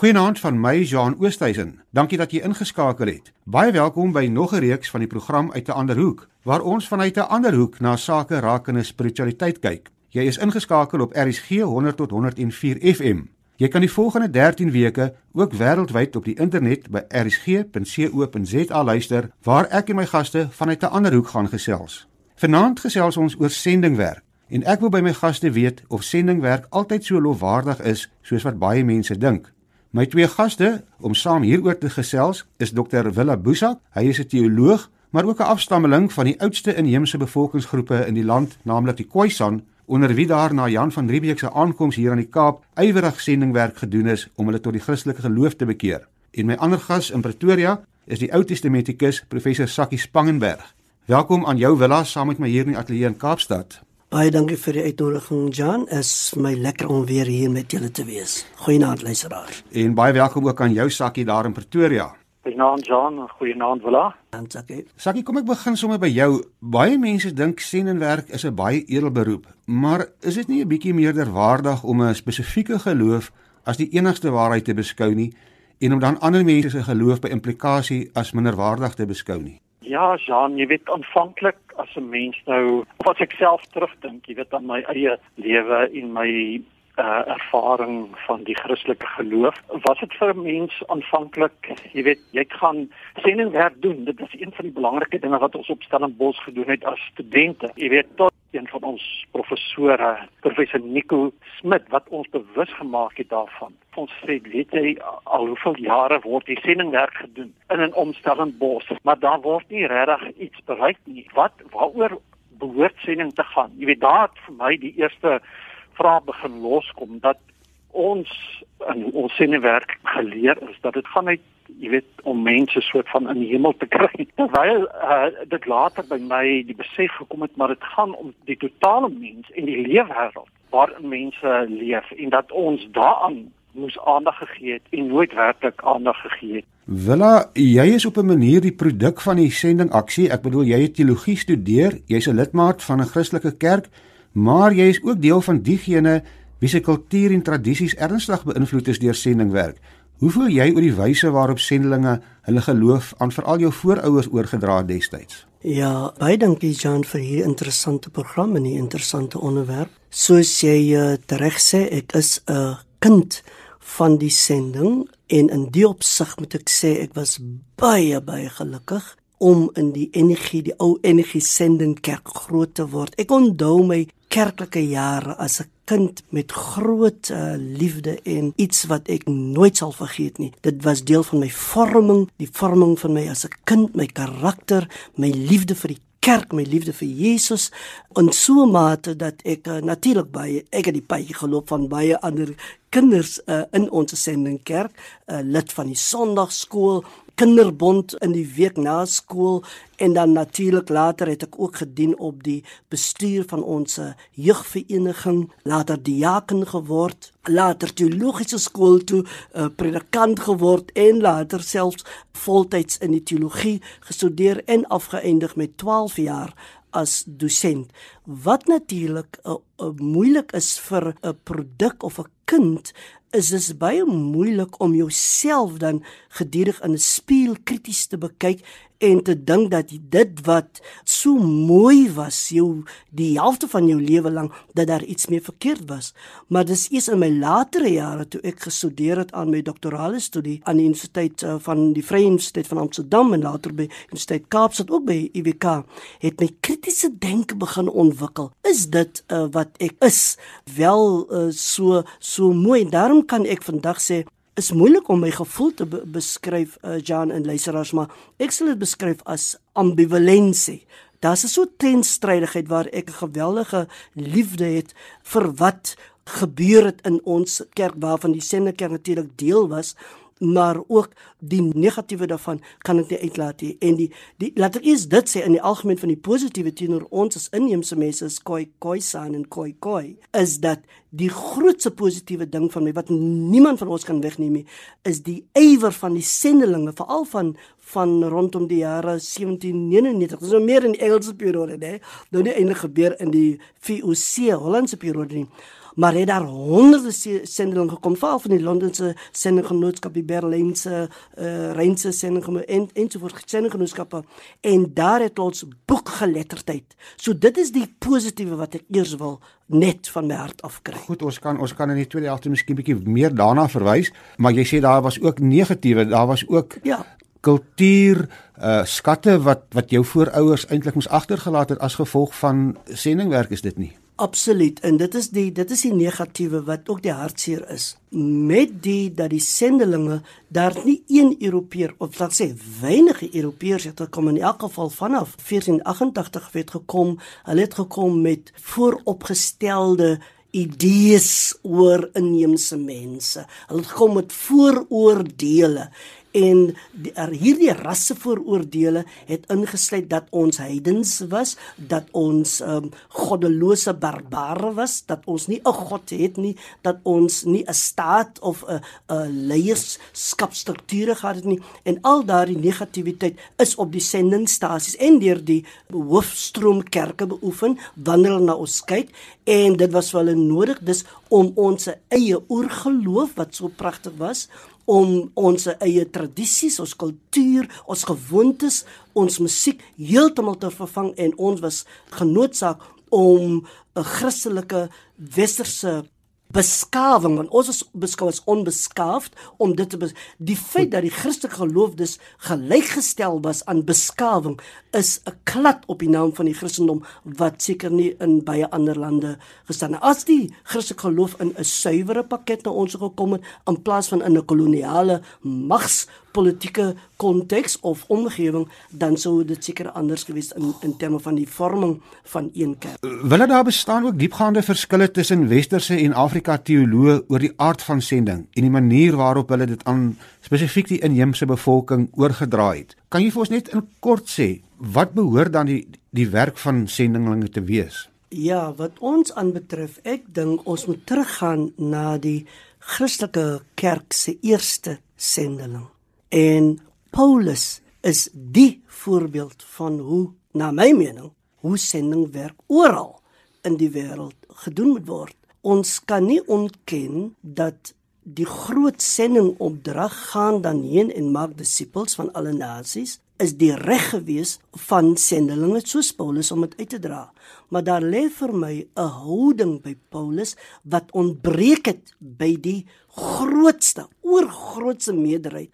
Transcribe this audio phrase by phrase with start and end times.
[0.00, 1.74] Goeienaand van my Jean Oosthuizen.
[1.92, 3.26] Dankie dat jy ingeskakel het.
[3.44, 6.88] Baie welkom by nog 'n reeks van die program uit 'n ander hoek, waar ons
[6.88, 9.90] vanuit 'n ander hoek na sake rakende spiritualiteit kyk.
[10.08, 13.20] Jy is ingeskakel op RSG 100 tot 104 FM.
[13.56, 19.66] Jy kan die volgende 13 weke ook wêreldwyd op die internet by rsg.co.za luister waar
[19.68, 22.08] ek en my gaste vanuit 'n ander hoek gaan gesels.
[22.34, 27.04] Vanaand gesels ons oor sendingwerk en ek wil by my gaste weet of sendingwerk altyd
[27.04, 29.52] so lofwaardig is soos wat baie mense dink.
[29.90, 33.08] My twee gaste om saam hieroor te gesels is Dr.
[33.10, 33.80] Willa Boesak.
[33.90, 38.24] Hy is 'n teoloog, maar ook 'n afstammeling van die oudste inheemse bevolkingsgroepe in die
[38.24, 42.16] land, naamlik die Khoisan onder wie daar na Jan van Riebeeck se aankoms hier aan
[42.16, 46.06] die Kaap ywerig sendingwerk gedoen is om hulle tot die Christelike geloof te bekeer.
[46.30, 50.74] En my ander gas in Pretoria is die Ou Testamentikus professor Sakkie Spangenberg.
[51.04, 53.82] Welkom aan jou Willa saam met my hier in die ateljee in Kaapstad.
[54.10, 55.84] Baie dankie vir die uitnodiging Jan.
[55.94, 58.40] Is my lekker om weer hier met julle te wees.
[58.64, 59.60] Goeienaand luisteraars.
[59.70, 62.08] En baie welkom ook aan jou Sakkie daar in Pretoria.
[62.42, 64.08] Goeienaand Jan, goeienaand Willa.
[64.34, 64.80] Dankie.
[64.96, 66.42] Sakkie, kom ek begin sommer by jou.
[66.58, 70.94] Baie mense dink sendingwerk is 'n baie edel beroep, maar is dit nie 'n bietjie
[70.94, 73.30] meerderwaardig om 'n spesifieke geloof
[73.62, 75.32] as die enigste waarheid te beskou nie
[75.78, 79.60] en om dan ander mense se geloof by implikasie as minderwaardig te beskou nie?
[79.90, 84.54] Ja, Jan, jy weet aanvanklik as 'n mens nou, as ek self terugdink, jy weet
[84.54, 86.30] aan my eie lewe en my
[87.00, 89.56] uh, ervaring van die Christelike geloof.
[89.86, 92.86] Was dit vir 'n mens aanvanklik, jy weet, jy gaan
[93.24, 94.04] sendingwerk doen.
[94.04, 97.72] Dit is een van die belangrike dinge wat ons op Stellenbosch gedoen het as studente.
[97.74, 103.28] Jy weet, tot een van ons professore, professor Nico Smit wat ons bewus gemaak het
[103.28, 103.74] daarvan.
[103.94, 109.18] Ons sê, weet jy, al hoeveel jare word die sendingwerk gedoen in 'n omstellenbos, maar
[109.18, 111.26] daar word nie regtig iets bereik nie.
[111.34, 112.20] Wat waaroor
[112.58, 113.72] behoort sending te gaan?
[113.76, 115.40] Jy weet, daar het vir my die eerste
[115.92, 117.38] vrae begin loskom dat
[117.90, 118.30] ons
[118.94, 121.40] in ons sinnewerk geleer is dat dit gaan uit
[121.78, 126.04] jy weet om mense soort van in die hemel te kry terwyl uh, dit later
[126.08, 129.78] by my die besef gekom het maar dit gaan om die totale mens en die
[129.86, 133.40] leefwêreld waarin mense leef en dat ons daaraan
[133.72, 138.26] moes aandag gegee het en nooit werklik aandag gegee het Willa, jy is op 'n
[138.26, 140.30] manier die produk van die sending aksie.
[140.30, 143.86] Ek bedoel jy het teologie studeer, jy's 'n lidmaat van 'n Christelike kerk
[144.32, 146.22] maar jy is ook deel van diegene
[146.60, 149.78] wie se kultuur en tradisies ernstig beïnvloed is deur sendingwerk.
[150.20, 154.82] Hoe voel jy oor die wyse waarop sendelinge hulle geloof aan veral jou voorouers oorgedra
[154.82, 155.46] het destyds?
[155.64, 159.94] Ja, baie dankie Jan vir hierdie interessante program en die interessante onderwerp.
[160.12, 163.40] Soos jy uh, reg sê, ek is 'n kind
[163.96, 167.38] van die sending en in die opsig moet ek sê ek was
[167.80, 173.16] baie baie gelukkig om in die energie die ou energie sending kerk groot te word.
[173.20, 179.08] Ek onthou my kerklike jare as 'n kind met groot uh, liefde en iets wat
[179.08, 180.52] ek nooit sal vergeet nie.
[180.60, 184.86] Dit was deel van my vorming, die vorming van my as 'n kind, my karakter,
[185.16, 187.70] my liefde vir die kerk, my liefde vir Jesus
[188.18, 192.18] en so mate dat ek uh, natuurlik baie ek het die pad geloop van baie
[192.20, 192.52] ander
[192.90, 194.92] kinders uh, in ons sendingkerk,
[195.30, 197.04] uh, lid van die Sondagskool,
[197.40, 199.62] kinderbond in die week na skool
[199.96, 202.58] en dan natuurlik later het ek ook gedien op die
[202.92, 203.96] bestuur van ons
[204.36, 211.62] jeugvereniging, later diaken geword, later teologiese skool toe 'n uh, eh, predikant geword en later
[211.62, 216.54] selfs voltyds in die teologie gestudeer en afgeëindig met 12 jaar
[216.90, 217.90] as dosent
[218.24, 222.92] wat natuurlik uh, uh, moeilik is vir 'n produk of 'n kind
[223.30, 226.02] is dit baie moeilik om jouself dan
[226.38, 228.64] gedurig in 'n spieël krities te bekyk
[229.00, 232.84] en te dink dat dit wat so mooi was jou
[233.16, 236.12] die helfte van jou lewe lank dat daar iets mee verkeerd was.
[236.48, 240.58] Maar dis eers in my latere jare toe ek gestudeer het aan my doktorale studie
[240.68, 244.92] aan die universiteit uh, van die Vrye Universiteit van Amsterdam en later by Universiteit Kaapstad
[244.92, 245.68] ook by UWK
[246.20, 248.50] het my kritiese denke begin ontwikkel.
[248.68, 250.36] Is dit uh, wat ek is
[250.76, 252.84] wel uh, so so mooi?
[252.90, 254.24] Daarom kan ek vandag sê
[254.54, 258.72] is moeilik om my gevoel te be beskryf uh, Jan en luisteraars maar ek sal
[258.72, 260.86] dit beskryf as ambivalensie.
[261.20, 267.20] Daar's 'n so teenstrydigheid waar ek 'n geweldige liefde het vir wat gebeur het in
[267.24, 269.96] ons kerk waarvan die Sendekerk natuurlik deel was
[270.40, 273.76] maar ook die negatiewe daarvan kan ek nie uitlaat nie.
[273.80, 274.08] En die
[274.42, 277.48] die laat ek eers dit sê in die algemeen van die positiewe teenoor ons as
[277.56, 282.68] inheemse mense is koi koi san en koi koi is dat die grootste positiewe ding
[282.70, 284.66] van my wat niemand van ons kan wegneem nie
[285.08, 287.56] is die ywer van die sendelinge veral van
[287.90, 291.96] van rondom die jare 1799 dis nou meer in die Engelse periode hè
[292.30, 295.46] nou nie eintlik gebeur in die VOC Hollandse periode nie.
[295.94, 297.12] Maar het daar honderde
[297.42, 301.08] sendelinge gekom veral van die Londense sendinggenootskap die Berlynse
[301.38, 304.22] uh, Rynse sendinggenootskap en ensovoorts sendinggenootskappe
[304.60, 306.96] en daar het ons boekgeletterdheid.
[307.16, 310.98] So dit is die positiewe wat ek eers wil net van my hart afkry.
[311.06, 314.56] Goed, ons kan ons kan in die tweede helfte miskien bietjie meer daarna verwys, maar
[314.56, 317.04] jy sê daar was ook negatiewe, daar was ook Ja,
[317.40, 318.26] kultuur
[318.60, 323.64] uh skatte wat wat jou voorouers eintlik moes agtergelaat het as gevolg van sendingwerk is
[323.64, 323.92] dit nie.
[324.20, 324.80] Absoluut.
[324.80, 327.94] En dit is die dit is die negatiewe wat ook die hartseer is.
[328.50, 332.50] Met die dat die sendelinge daar nie een Europeër of laat sê
[332.80, 337.16] weinige Europeërs het gekom in elk geval vanaf 1488 het gekom.
[337.48, 340.18] Hulle het gekom met vooropgestelde
[340.50, 343.46] idees oor inheemse mense.
[343.66, 345.90] Hulle het gekom met vooroordeele
[346.36, 353.94] en die, er, hierdie rassevooroordeele het ingesluit dat ons heidens was, dat ons um, goddelose
[353.98, 358.64] barbare was, dat ons nie 'n god het nie, dat ons nie 'n staat of
[358.64, 361.60] 'n 'n leierskapstrukture gehad het nie.
[361.82, 368.32] En al daardie negativiteit is op die sendingstasies en deur die hoofstroom kerke beoefen wanneer
[368.32, 369.10] hulle na ons kyk.
[369.44, 374.48] En dit was hulle nodig dis om ons eie oorgeloof wat so pragtig was
[374.90, 378.82] om ons eie tradisies, ons kultuur, ons gewoontes,
[379.14, 381.84] ons musiek heeltemal te vervang en ons was
[382.16, 383.62] genoodsaak om
[383.96, 386.04] 'n Christelike westerse
[386.52, 391.14] beskawing want ons is beskou as onbeskaafd om dit te bes die feit dat die
[391.14, 392.18] Christelike geloof dus
[392.48, 394.58] gelykgestel was aan beskawing
[394.90, 398.98] is 'n klad op die naam van die Christendom wat seker nie in baie ander
[398.98, 400.02] lande gestaan het.
[400.02, 404.22] As die Christelike geloof in 'n suiwere pakket na ons gekom het in plaas van
[404.22, 410.74] in 'n koloniale mags politieke konteks of omgewing dan sou dit seker anders gewees in
[410.86, 412.00] in terme van die vorming
[412.32, 412.98] van een kerk.
[413.22, 418.00] Wille daar bestaan ook diepgaande verskille tussen westerse en Afrika teoloë oor die aard van
[418.00, 422.96] sending en die manier waarop hulle dit aan spesifiek die inheemse bevolking oorgedra het.
[423.08, 426.88] Kan jy vir ons net in kort sê wat behoort dan die die werk van
[426.88, 428.08] sendinglinge te wees?
[428.30, 432.46] Ja, wat ons aanbetref, ek dink ons moet teruggaan na die
[432.78, 435.88] Christelike kerk se eerste sendeling.
[436.30, 436.78] En
[437.10, 443.18] Paulus is die voorbeeld van hoe na my mening hoe sendingwerk oral
[443.66, 445.34] in die wêreld gedoen moet word.
[445.66, 447.92] Ons kan nie ontken dat
[448.22, 454.10] die groot sendingopdrag gaan dan heen en maak disippels van alle nasies is die reg
[454.12, 454.58] gewees
[454.88, 457.22] van sendelinge soos Paulus om dit uit te dra.
[457.72, 464.08] Maar daar lê vir my 'n houding by Paulus wat ontbreek het by die grootste,
[464.22, 465.70] oorgrootste meerderheid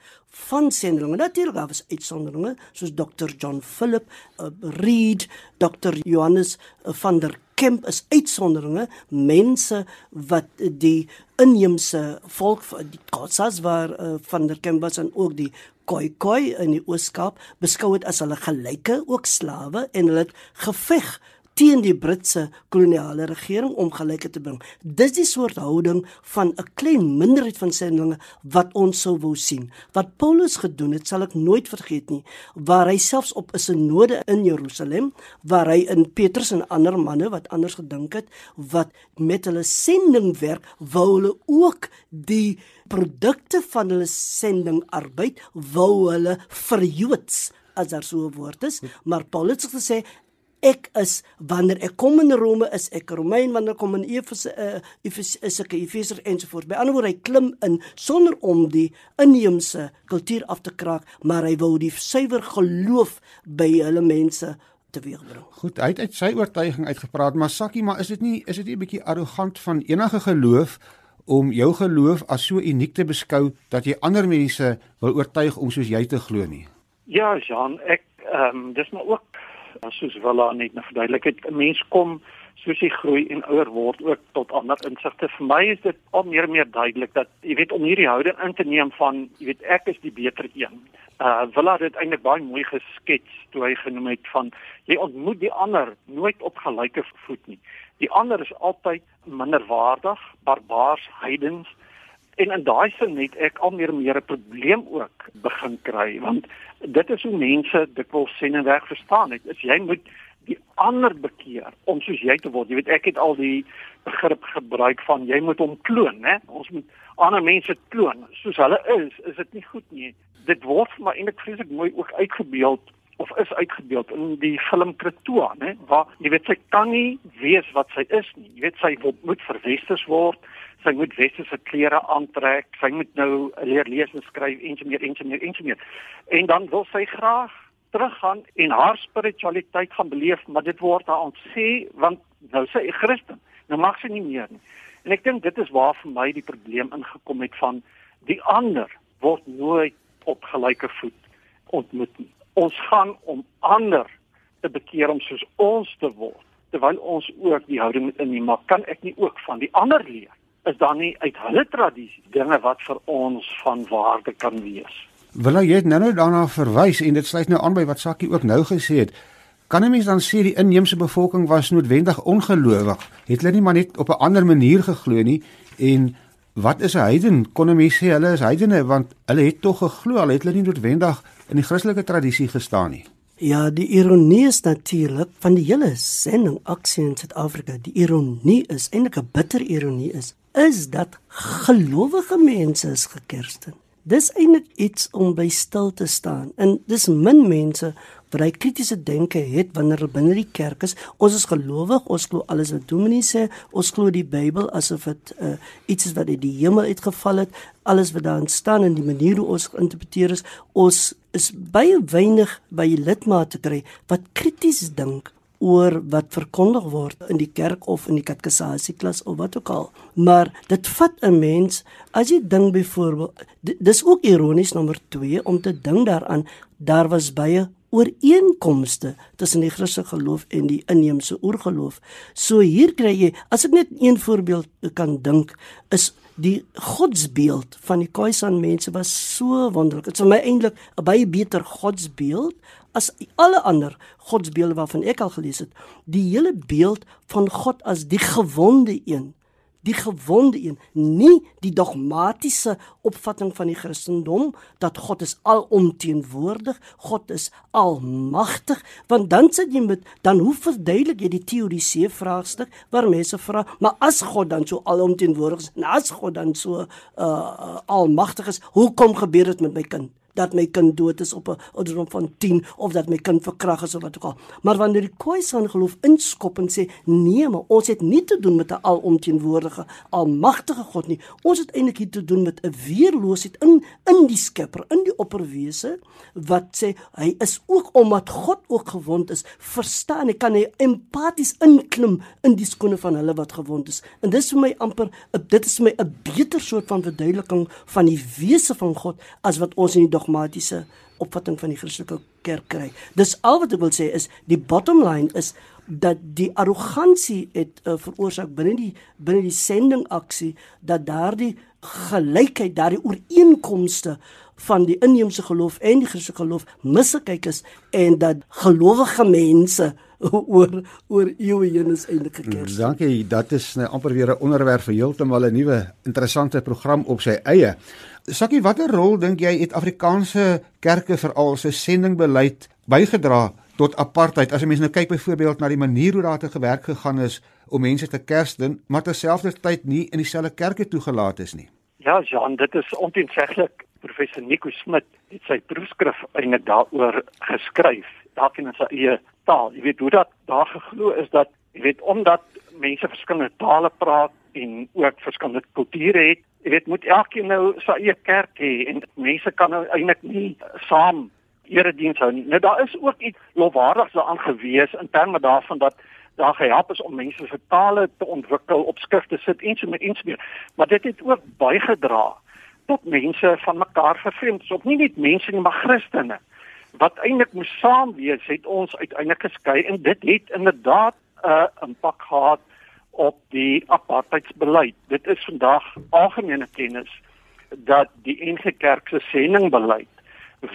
[0.48, 1.16] van sendelinge.
[1.16, 3.30] Natuurlik daar was uitsonderinge soos Dr.
[3.38, 4.04] John Philip
[4.40, 5.28] uh, Reed,
[5.58, 5.94] Dr.
[6.04, 9.79] Johannes uh, van der Kemp is uitsonderinge, mense
[10.11, 11.06] wat die
[11.41, 12.03] inheemse
[12.38, 15.49] volk die Khoisas waar uh, van der Kemp was en ook die
[15.88, 20.35] Khoikhoi in die Oos-Kaap beskou het as hulle gelyke ook slawe en hulle het
[20.67, 21.14] geveg
[21.56, 24.58] teen die Britse koloniale regering om gelykheid te bring.
[24.82, 26.03] Dis die soort houding
[26.35, 29.70] van 'n klein minderheid van sendelinge wat ons sou wou sien.
[29.93, 32.25] Wat Paulus gedoen het, sal ek nooit vergeet nie,
[32.55, 35.12] waar hy selfs op 'n synode in Jerusalem,
[35.43, 40.64] waar hy in Petrus en ander manne wat anders gedink het, wat met hulle sendingwerk
[40.79, 42.58] wou hulle ook die
[42.88, 49.63] produkte van hulle sendingarbeid wou hulle verjoods as daar so 'n woord is, maar Paulus
[49.63, 50.05] het gesê
[50.65, 54.53] ek is wanneer ek kom in Rome is ek Romein wanneer ek kom in Efese
[54.56, 56.69] uh, Efes is ek Efeser ensovoorts.
[56.70, 58.89] By ander woorde hy klim in sonder om die
[59.22, 64.56] inheemse kultuur af te kraak, maar hy wou die suiwer geloof by hulle mense
[64.96, 65.44] teweegbring.
[65.60, 68.67] Goed, hy het uit sy oortuiging uitgepraat, maar Sakkie, maar is dit nie is dit
[68.67, 70.79] nie 'n bietjie arrogant van enige geloof
[71.27, 75.70] om jou geloof as so uniek te beskou dat jy ander mense wil oortuig om
[75.70, 76.67] soos jy te glo nie?
[77.05, 79.22] Ja, Jean, ek ehm um, dis maar ook
[79.88, 82.20] soos Willa net nou verduidelik het, 'n mens kom
[82.54, 85.28] soos jy groei en ouer word ook tot ander insigte.
[85.28, 88.38] Vir my is dit al meer en meer duidelik dat jy weet om hierdie houding
[88.42, 90.80] in te neem van jy weet ek is die beter een.
[91.20, 94.50] Uh Willa het dit eintlik baie mooi geskets toe hy genoem het van
[94.84, 97.58] jy ontmoet die ander nooit op gelyke voet nie.
[97.98, 101.68] Die ander is altyd minderwaardig, barbaars, heidens.
[102.36, 106.20] En in daai sin het ek al meer en meer 'n probleem ook begin kry
[106.20, 106.46] want
[106.81, 109.46] dit is hoe mense dikwels sien en reg verstaan het.
[109.46, 110.05] Is jy moet
[110.44, 112.69] die ander bekeer om soos jy te word.
[112.69, 113.64] Jy weet ek het al die
[114.05, 116.38] begrip gebruik van jy moet hom kloon, né?
[116.46, 116.84] Ons moet
[117.16, 119.16] ander mense kloon soos hulle is.
[119.24, 120.12] Is dit nie goed nie?
[120.46, 124.96] Dit word vir my eintlik vreeslik mooi ook uitgebeeld of is uitgebeeld in die film
[124.96, 128.51] Kretoa, né, waar jy weet sy kan nie wees wat sy is nie.
[128.55, 128.93] Jy weet sy
[129.25, 130.41] moet verwesters word,
[130.85, 135.05] sy moet westerse klere aantrek, sy moet nou leer lees en skryf en so meer
[135.06, 135.81] en so meer en so meer.
[136.29, 137.55] En dan wil sy graag
[137.96, 142.20] teruggaan en haar spiritualiteit gaan beleef, maar dit word haar ontsê want
[142.53, 143.41] nou sy 'n Christen.
[143.69, 144.61] Nou mag sy nie meer nie.
[145.05, 147.82] En ek dink dit is waar vir my die probleem ingekom het van
[148.27, 149.94] die ander word nooit
[150.25, 151.20] op gelyke voet
[151.67, 152.35] ontmoet nie.
[152.56, 154.08] Ons gaan om ander
[154.65, 156.44] te bekeer om soos ons te word
[156.75, 160.03] terwyl ons ook die houding moet inneem maar kan ek nie ook van die ander
[160.08, 160.32] leer?
[160.67, 164.96] Is daar nie uit hulle tradisie dinge wat vir ons van waarde kan wees?
[165.36, 168.43] Wil jy net nou daarna verwys en dit sluit nou aan by wat Sakkie ook
[168.48, 169.13] nou gesê het.
[169.69, 172.98] Kan 'n mens dan sê die inheemse bevolking was noodwendig ongelowig?
[173.27, 175.43] Het hulle nie maar net op 'n ander manier geglo nie?
[175.79, 176.17] En
[176.55, 177.53] wat is 'n heiden?
[177.53, 180.55] Kon 'n mens sê hulle is heidene want hulle het tog geglo, al het hulle
[180.55, 183.05] nie noodwendig in die Christelike tradisie gestaan nie.
[183.36, 187.76] Ja, die ironie is natuurlik van die hele sending aksie in Suid-Afrika.
[187.84, 193.74] Die ironie is eintlik 'n bitter ironie is is dat gelowige mense is gekersten.
[194.03, 196.53] Dis eintlik iets om by stil te staan.
[196.56, 197.94] En dis min mense
[198.36, 200.96] wat hy kritiese denke het wanneer hulle binne die kerk is.
[201.16, 205.32] Ons is gelowig, ons glo alles wat Dominee sê, ons glo die Bybel asof dit
[205.40, 205.55] uh,
[205.88, 209.40] iets is wat uit die hemel uitgeval het, alles wat daarin staan en die manier
[209.40, 210.44] hoe ons geïnterpreteer is,
[210.76, 215.32] ons is baie weinig by lidmate kry wat krities dink
[215.64, 219.86] oor wat verkondig word in die kerk of in die katekesasieklas of wat ook al.
[220.14, 225.60] Maar dit vat 'n mens as jy dink byvoorbeeld dis ook ironies nommer 2 om
[225.60, 226.44] te dink daaraan
[226.76, 232.00] daar was baie ooreenkomste tussen die Christelike geloof en die inheemse oorgeloof.
[232.34, 235.55] So hier kry jy, as ek net een voorbeeld kan dink,
[235.94, 240.10] is die godsbeeld van die Khoisan mense was so wonderlik.
[240.10, 242.55] Dit is vir my eintlik 'n baie beter godsbeeld
[242.93, 245.72] as alle ander godsbeelde waarvan ek al gelees het.
[246.05, 249.34] Die hele beeld van God as die gewonde een
[249.86, 252.76] die gewonde een, nie die dogmatiese
[253.06, 254.50] opvatting van die Christendom
[254.82, 256.78] dat God is alomteenwoordig,
[257.08, 262.72] God is almagtig, want dan sit jy met dan hoe verduidelik jy die teoriese vraagstuk
[262.94, 266.84] waar mense vra, maar as God dan so alomteenwoordig is, en as God dan so
[266.84, 270.12] uh, almagtig is, hoekom gebeur dit met my kind?
[270.36, 273.82] Dat my kind dood is op 'n ouderdom van 10 of dat my kind verkragt
[273.82, 274.36] is of wat ook al.
[274.62, 278.56] Maar wanneer die Khoisan geloof inskop en sê nee, maar ons het nie te doen
[278.56, 281.20] met 'n alomteenwoordige, almagtige God nie.
[281.43, 285.16] Ons het eintlik hier te doen met 'n weerloosheid in in die Skepper, in die
[285.19, 285.98] opperwese
[286.32, 291.55] wat sê hy is ook omdat God ook gewond is, verstaan hy kan hy empaties
[291.64, 294.02] inklim in die skoene van hulle wat gewond is.
[294.20, 295.10] En dis vir my amper
[295.48, 299.58] dit is vir my 'n beter soort van verduideliking van die wese van God as
[299.58, 300.84] wat ons in die dogmatiese
[301.18, 302.90] opvatting van die Christelike kerk kry.
[303.16, 305.54] Dis al wat ek wil sê is die bottom line is
[305.86, 311.54] dat die arrogansie het uh, veroorsaak binne die binne die sending aksie dat daardie
[311.86, 314.16] gelykheid, daardie ooreenkomste
[314.66, 317.62] van die inheemse geloof en die Christelike geloof misgekyk is
[317.94, 319.92] en dat gelowige mense
[320.56, 322.77] oor oor eeue heen is eintlik gekers.
[322.77, 327.20] Dankie, dat is nou amper weer 'n onderwerp vir heeltemal 'n nuwe interessante program op
[327.20, 327.77] sy eie.
[328.25, 334.53] Sakkie, watter rol dink jy het Afrikaanse kerke veral se sendingbeleid bygedra tot apartheid?
[334.53, 337.43] As jy mens nou kyk byvoorbeeld na die manier hoe daar te gewerk gegaan is
[337.69, 341.69] om mense te kersden, maar terselfdertyd nie in dieselfde kerke toegelaat is nie.
[341.96, 343.85] Ja, Jean, dit is onteenseglik.
[344.01, 349.72] Professor Nico Smit het sy proefskrif eintlik daaroor geskryf, dalk in sy eie taal.
[349.74, 352.43] Jy weet hoe dat daar geglo is dat jy weet omdat
[352.81, 357.96] mense verskillende tale praat en ook verskillende kulture het, jy weet moet elkeen nou sy
[358.00, 360.56] eie kerk hê en mense kan nou eintlik nie
[360.88, 361.26] saam
[361.69, 362.46] erediens hou nie.
[362.46, 365.94] Nou daar is ook iets lofwaardigs daaraan gewees in terme daarvan dat
[366.36, 369.88] daar gehelp is om mense se tale te ontwikkel, op skrif te sit en so
[369.88, 370.40] met iets meer.
[370.74, 372.34] Maar dit het ook bygedra
[372.86, 376.38] tot mense van mekaar vervreemd, so nie net mense nie, maar Christene
[376.98, 381.67] wat eintlik moes saam wees, het ons uiteindelik geskei en dit het inderdaad 'n uh,
[381.82, 382.60] impak gehad
[383.10, 384.94] op die apartheidsbeleid.
[385.08, 387.22] Dit is vandag algemene kennis
[387.69, 390.08] dat die NG Kerk se sendingbeleid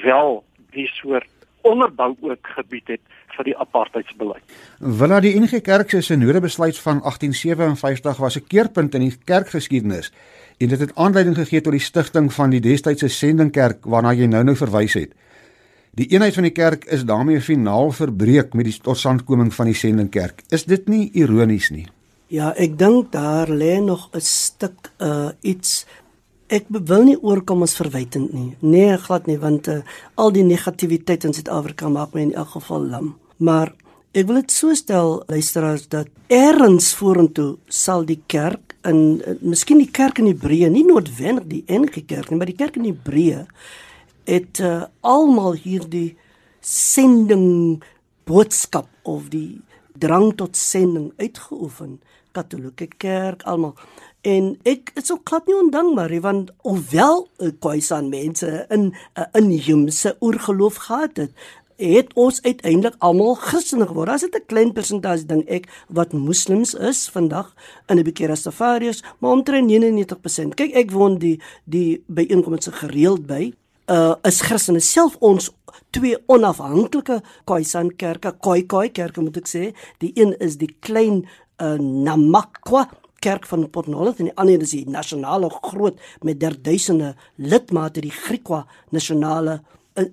[0.04, 1.30] wel die soort
[1.62, 3.02] onderbou ook gebied het
[3.36, 4.44] vir die apartheidsbeleid.
[4.80, 10.12] Willa die NG Kerk se sinodebesluit van 1857 was 'n keerpunt in die kerkgeskiedenis
[10.58, 14.56] en dit het aanleiding gegee tot die stigting van die destydse sendingkerk waarna jy nou-nou
[14.56, 15.14] verwys het.
[16.00, 20.46] Die eenheid van die kerk is daarmee finaal verbreek met die totstandkoming van die sendingkerk.
[20.48, 21.88] Is dit nie ironies nie?
[22.32, 25.86] Ja, ek dink daar lê nog 'n stuk uh iets
[26.52, 28.58] Ek wil nie oorkom as verwytend nie.
[28.60, 29.78] Nee, glad nie, want uh,
[30.16, 33.16] al die negativiteit in Suid-Afrika maak my in elk geval lam.
[33.38, 33.72] Maar
[34.12, 39.78] ek wil dit so stel, luisteraars, dat eers vorentoe sal die kerk in uh, miskien
[39.78, 43.46] die kerk in Hebreë, nie noodwendig die enige kerk nie, maar die kerk in Hebreë
[44.32, 46.16] het uh, almal hierdie
[46.64, 47.82] sending
[48.30, 49.62] boodskap of die
[50.00, 52.00] drang tot sending uitgeoefen
[52.32, 53.76] katolieke kerk almal
[54.28, 57.26] en ek is ook glad nie ondankbaar nie want hoewel
[57.64, 61.34] Khoisan mense in 'n uh, inheemse oorgeloof gehad het
[61.82, 64.10] het ons uiteindelik almal Christene geword.
[64.10, 67.54] As dit 'n klein persentasie ding ek wat moslems is vandag
[67.88, 70.56] in 'n bietjie Rastafariërs, maar omtrent 99%.
[70.56, 73.54] Kyk, ek woon die die byeenkomste gereeld by
[73.92, 75.50] uh is Christene self ons
[75.92, 77.20] twee onafhanklike
[77.50, 79.64] Khoisan kerke, Khoi Khoi kerke moet ek sê.
[80.00, 81.26] Die een is die klein
[81.60, 82.88] uh Namakwa
[83.22, 88.14] kerk van Port Nolloth en die ander is die nasionale groot met derduisende lidmate die
[88.16, 88.64] Griekwa
[88.96, 89.60] nasionale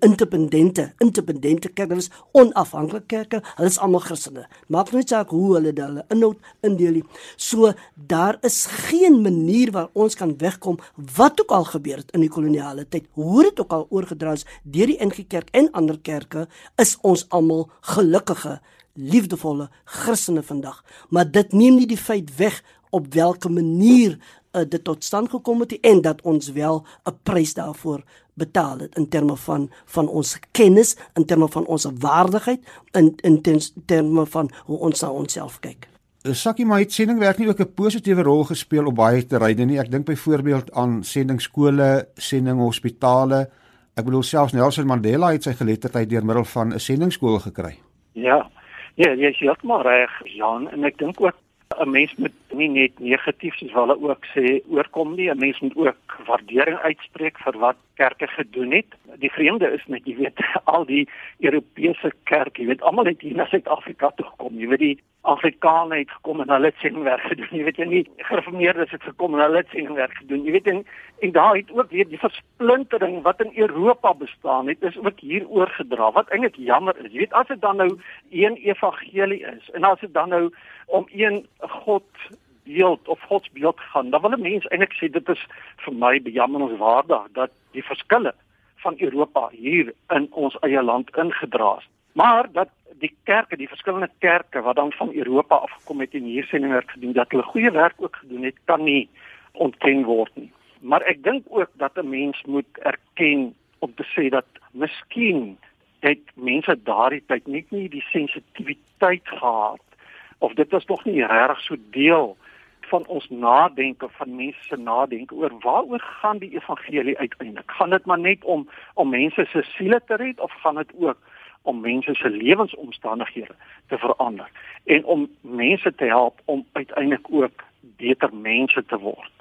[0.00, 4.46] independente independente kerk hulle is onafhanklike kerke hulle is almal Christene.
[4.68, 7.04] Maak nie saak hoe hulle hulle inhoud indeel nie.
[7.36, 10.78] So daar is geen manier waar ons kan wegkom
[11.16, 13.06] wat ook al gebeur het in die koloniale tyd.
[13.18, 17.26] Hoe dit ook al oorgedra is deur die NG Kerk en ander kerke is ons
[17.28, 18.58] almal gelukkige
[18.98, 20.82] liefdevolle Christene vandag.
[21.10, 24.18] Maar dit neem nie die feit weg op watter manier
[24.58, 28.02] uh, dit tot stand gekom het en dat ons wel 'n prys daarvoor
[28.34, 32.60] betaal het in terme van van ons kennis, in terme van ons waardigheid,
[32.92, 33.42] in in
[33.86, 35.88] terme van hoe ons na onsself kyk.
[36.22, 39.78] Eh, Sakkie maar het sendingwerk nie ook 'n positiewe rol gespeel op baie terreine nie.
[39.78, 43.50] Ek dink byvoorbeeld aan sendingskole, sendinghospitale.
[43.94, 47.78] Ek bedoel selfs Nelson Mandela het sy geletterdheid deur middel van 'n sendingskool gekry.
[48.12, 48.50] Ja.
[48.94, 51.36] Ja, jy sê dit maar reg, Jan, en ek dink ook
[51.76, 55.76] 'n mens moet nie net negatief soos hulle ook sê oorkom nie, 'n mens moet
[55.76, 58.90] ook waardering uitspreek vir wat kerke gedoen het.
[59.22, 60.38] Die vreemde is net jy weet
[60.74, 64.58] al die Europese kerke, jy weet almal het hier na Suid-Afrika toe gekom.
[64.58, 64.98] Jy weet die
[65.28, 67.50] Afrikaners het gekom en hulle het sendingwerk gedoen.
[67.50, 70.44] Jy weet jy nie gereformeerdes het gekom en hulle het sendingwerk gedoen.
[70.46, 70.80] Jy weet en,
[71.26, 75.48] en daar het ook weer die versplintering wat in Europa bestaan het, is ook hier
[75.48, 76.10] oorgedra.
[76.16, 77.12] Wat eintlik jammer is.
[77.12, 77.90] Jy weet as dit dan nou
[78.30, 80.44] een evangelie is en as dit dan nou
[80.86, 82.06] om een God
[82.68, 84.10] beeld of God beeld gaan.
[84.10, 85.42] Dan wil 'n mens eintlik sê dit is
[85.84, 88.34] vir my bejammerenswaardig dat die verskille
[88.76, 91.88] van Europa hier in ons eie land ingedra is.
[92.12, 96.44] Maar dat die kerke, die verskillende kerke wat dan van Europa afgekom het en hier
[96.44, 99.08] sendingwerk gedoen, dat hulle goeie werk ook gedoen het, kan nie
[99.52, 100.52] ontken word nie.
[100.80, 105.58] Maar ek dink ook dat 'n mens moet erken om te sê dat miskien
[106.00, 109.82] het mense daardie tyd net nie die sensitiwiteit gehad
[110.38, 112.36] of dit was nog nie regtig so deel
[112.88, 117.70] van ons nadenke van mense se nadenke oor waaroor gaan die evangelie uiteindelik?
[117.70, 121.18] Gaan dit maar net om om mense se siele te red of gaan dit ook
[121.62, 123.54] om mense se lewensomstandighede
[123.88, 124.50] te verander
[124.84, 129.34] en om mense te help om uiteindelik ook beter mense te word?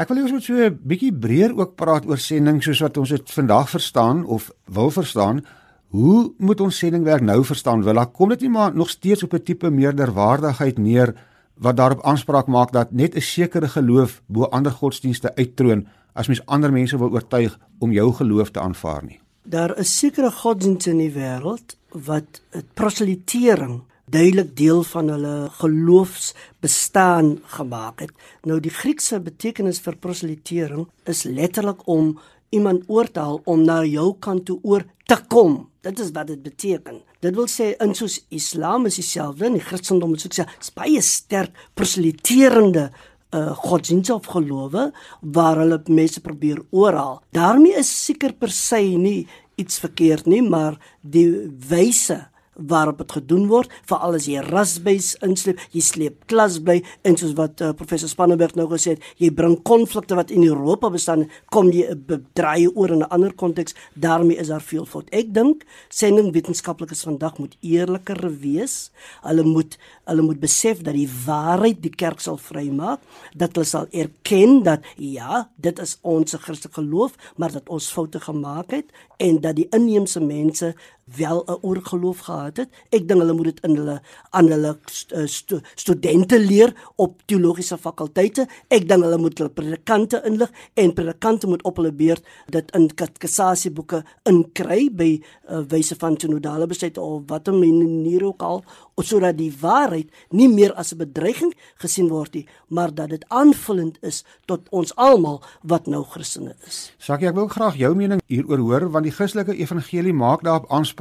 [0.00, 3.10] Ek wil eers met so 'n bietjie breër ook praat oor sending soos wat ons
[3.10, 5.44] dit vandag verstaan of wil verstaan.
[5.90, 7.82] Hoe moet ons sendingwerk nou verstaan?
[7.82, 11.14] Wil daar kom dit nie maar nog steeds op 'n tipe meerderwaardigheid neer
[11.60, 16.46] wat daarop aanspraak maak dat net 'n sekere geloof bo ander godsdienste uittroon as mens
[16.46, 19.20] ander mense wil oortuig om jou geloof te aanvaar nie.
[19.42, 22.42] Daar is sekere godsdienste in die wêreld wat
[22.74, 28.10] proselitering duidelik deel van hulle geloofsbestaan gemaak het.
[28.42, 32.18] Nou die Griekse betekenis vir proselitering is letterlik om
[32.48, 35.68] iemand oor te haal om na jou kant toe oor te kom.
[35.80, 37.00] Dit is wat dit beteken.
[37.20, 41.02] Dit wil sê in soos Islam is dieselfde, in die Christendom is dit sê baie
[41.04, 42.88] sterk proseliterende
[43.36, 44.88] uh godsdienste of gelowe
[45.20, 47.20] waar hulle mense probeer oorhaal.
[47.30, 51.28] daarmee is seker per se nie iets verkeerd nie, maar die
[51.68, 52.18] wyse
[52.54, 57.34] waarop dit gedoen word, veral as jy rasbys insleep, jy sleep klas by en soos
[57.38, 61.70] wat uh, professor Spanneberg nou gesê het, jy bring konflikte wat in Europa bestaan, kom
[61.72, 65.08] jy bedraai oor in 'n ander konteks, daarmee is daar veel fout.
[65.12, 68.90] Ek dink sending wetenskaplikes vandag moet eerliker wees.
[69.22, 69.78] Hulle moet
[70.10, 73.00] hulle moet besef dat die waarheid die kerk sal vrymaak,
[73.36, 78.20] dat hulle sal erken dat ja, dit is ons Christelike geloof, maar dat ons foute
[78.20, 80.74] gemaak het en dat die inheemse mense
[81.16, 82.68] wel 'n oorgeloof gehad het.
[82.88, 87.78] Ek dink hulle moet dit in hulle aan hulle eh, stu, studente leer op teologiese
[87.78, 88.48] fakulteite.
[88.68, 92.88] Ek dink hulle moet hulle predikante inlig en predikante moet op hulle beurt dit in
[92.94, 98.64] kassasieboeke inkry by uh, wyse van synodale besluit of watter manier ook al
[99.00, 103.96] sodat die waarheid nie meer as 'n bedreiging gesien word nie, maar dat dit aanvullend
[104.02, 106.92] is tot ons almal wat nou Christene is.
[106.98, 110.99] Sakie, ek wil graag jou mening hieroor hoor want die Christelike evangelie maak daarop aanspraak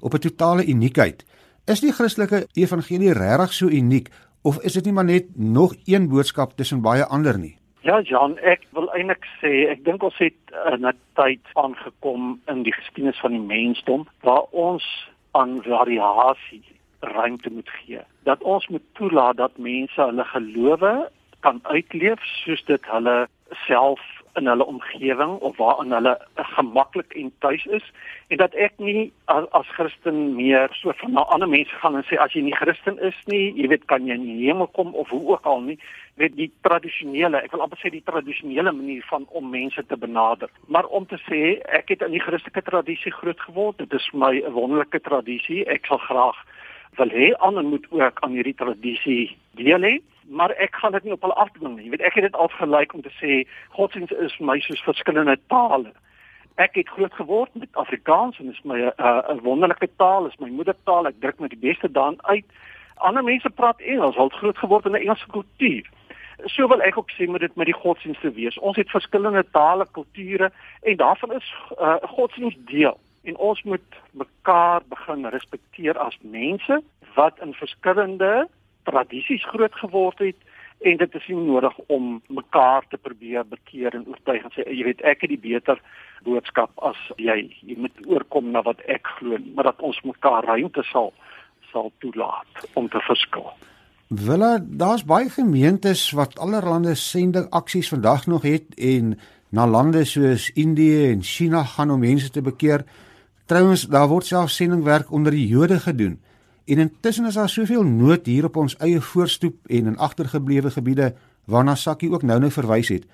[0.00, 1.24] op 'n totale uniekheid.
[1.66, 4.08] Is die Christelike evangelie regtig so uniek
[4.42, 7.56] of is dit nie maar net nog een boodskap tussen baie ander nie?
[7.80, 10.36] Ja, Jan, ek wil eintlik sê ek dink ons het
[10.72, 14.84] in 'n tyd aangekom in die geskiedenis van die mensdom waar ons
[15.32, 16.62] aan variasie
[17.00, 18.00] ruimte moet gee.
[18.22, 21.10] Dat ons moet toelaat dat mense hulle gelowe
[21.40, 23.28] kan uitleef soos dit hulle
[23.66, 24.00] self
[24.38, 27.86] in hulle omgewing of waarin hulle gemaklik en tuis is
[28.28, 32.06] en dat ek nie as, as Christen meer so van na ander mense gaan en
[32.08, 35.10] sê as jy nie Christen is nie, jy weet kan jy nie hemel kom of
[35.14, 35.78] hoe ook al nie,
[36.20, 40.50] weet die tradisionele, ek wil amper sê die tradisionele manier van om mense te benader.
[40.68, 44.34] Maar om te sê ek het in die Christelike tradisie groot geword, dit is my
[44.38, 45.64] 'n wonderlike tradisie.
[45.66, 46.36] Ek sal graag
[46.98, 49.94] wil hê ander moet ook aan hierdie tradisie deel hê
[50.30, 51.84] maar ek gaan dit nie op hulle afdwing nie.
[51.84, 53.42] Jy weet ek het dit al gelyk om te sê
[53.74, 55.92] godsdienst is vir my soos verskillende tale.
[56.62, 60.26] Ek het groot geword met Afrikaans en dit is my 'n uh, 'n wonderlike taal,
[60.26, 61.06] is my moedertaal.
[61.06, 62.44] Ek druk met die beste daan uit.
[62.96, 65.90] Ander mense praat Engels, hulle het groot geword in 'n Engelse kultuur.
[66.44, 68.58] So wil ek ook sê met dit met die godsdienste wees.
[68.58, 74.80] Ons het verskillende tale, kulture en daarvan is uh, godsdienst deel en ons moet mekaar
[74.88, 76.82] begin respekteer as mense
[77.14, 78.48] wat in verskillende
[78.88, 80.36] tradisies groot geword het
[80.80, 84.84] en dit is nie nodig om mekaar te probeer bekeer en oortuig en sê jy
[84.88, 85.80] weet ek het die beter
[86.24, 90.84] boodskap as jy jy moet oorkom na wat ek glo maar dat ons mekaar ruimte
[90.92, 91.12] sal
[91.72, 93.52] sal toelaat om te verskil.
[94.10, 99.14] Wille daar's baie gemeentes wat allerlei sending aksies vandag nog het en
[99.54, 102.84] na lande soos Indië en China gaan om mense te bekeer.
[103.46, 106.18] Trouwens daar word self sendingwerk onder die Jode gedoen.
[106.64, 111.14] En intussen is daar soveel nood hier op ons eie voorstoep en in agtergeblewe gebiede
[111.44, 113.04] waarna Sakkie ook nou-nou verwys het.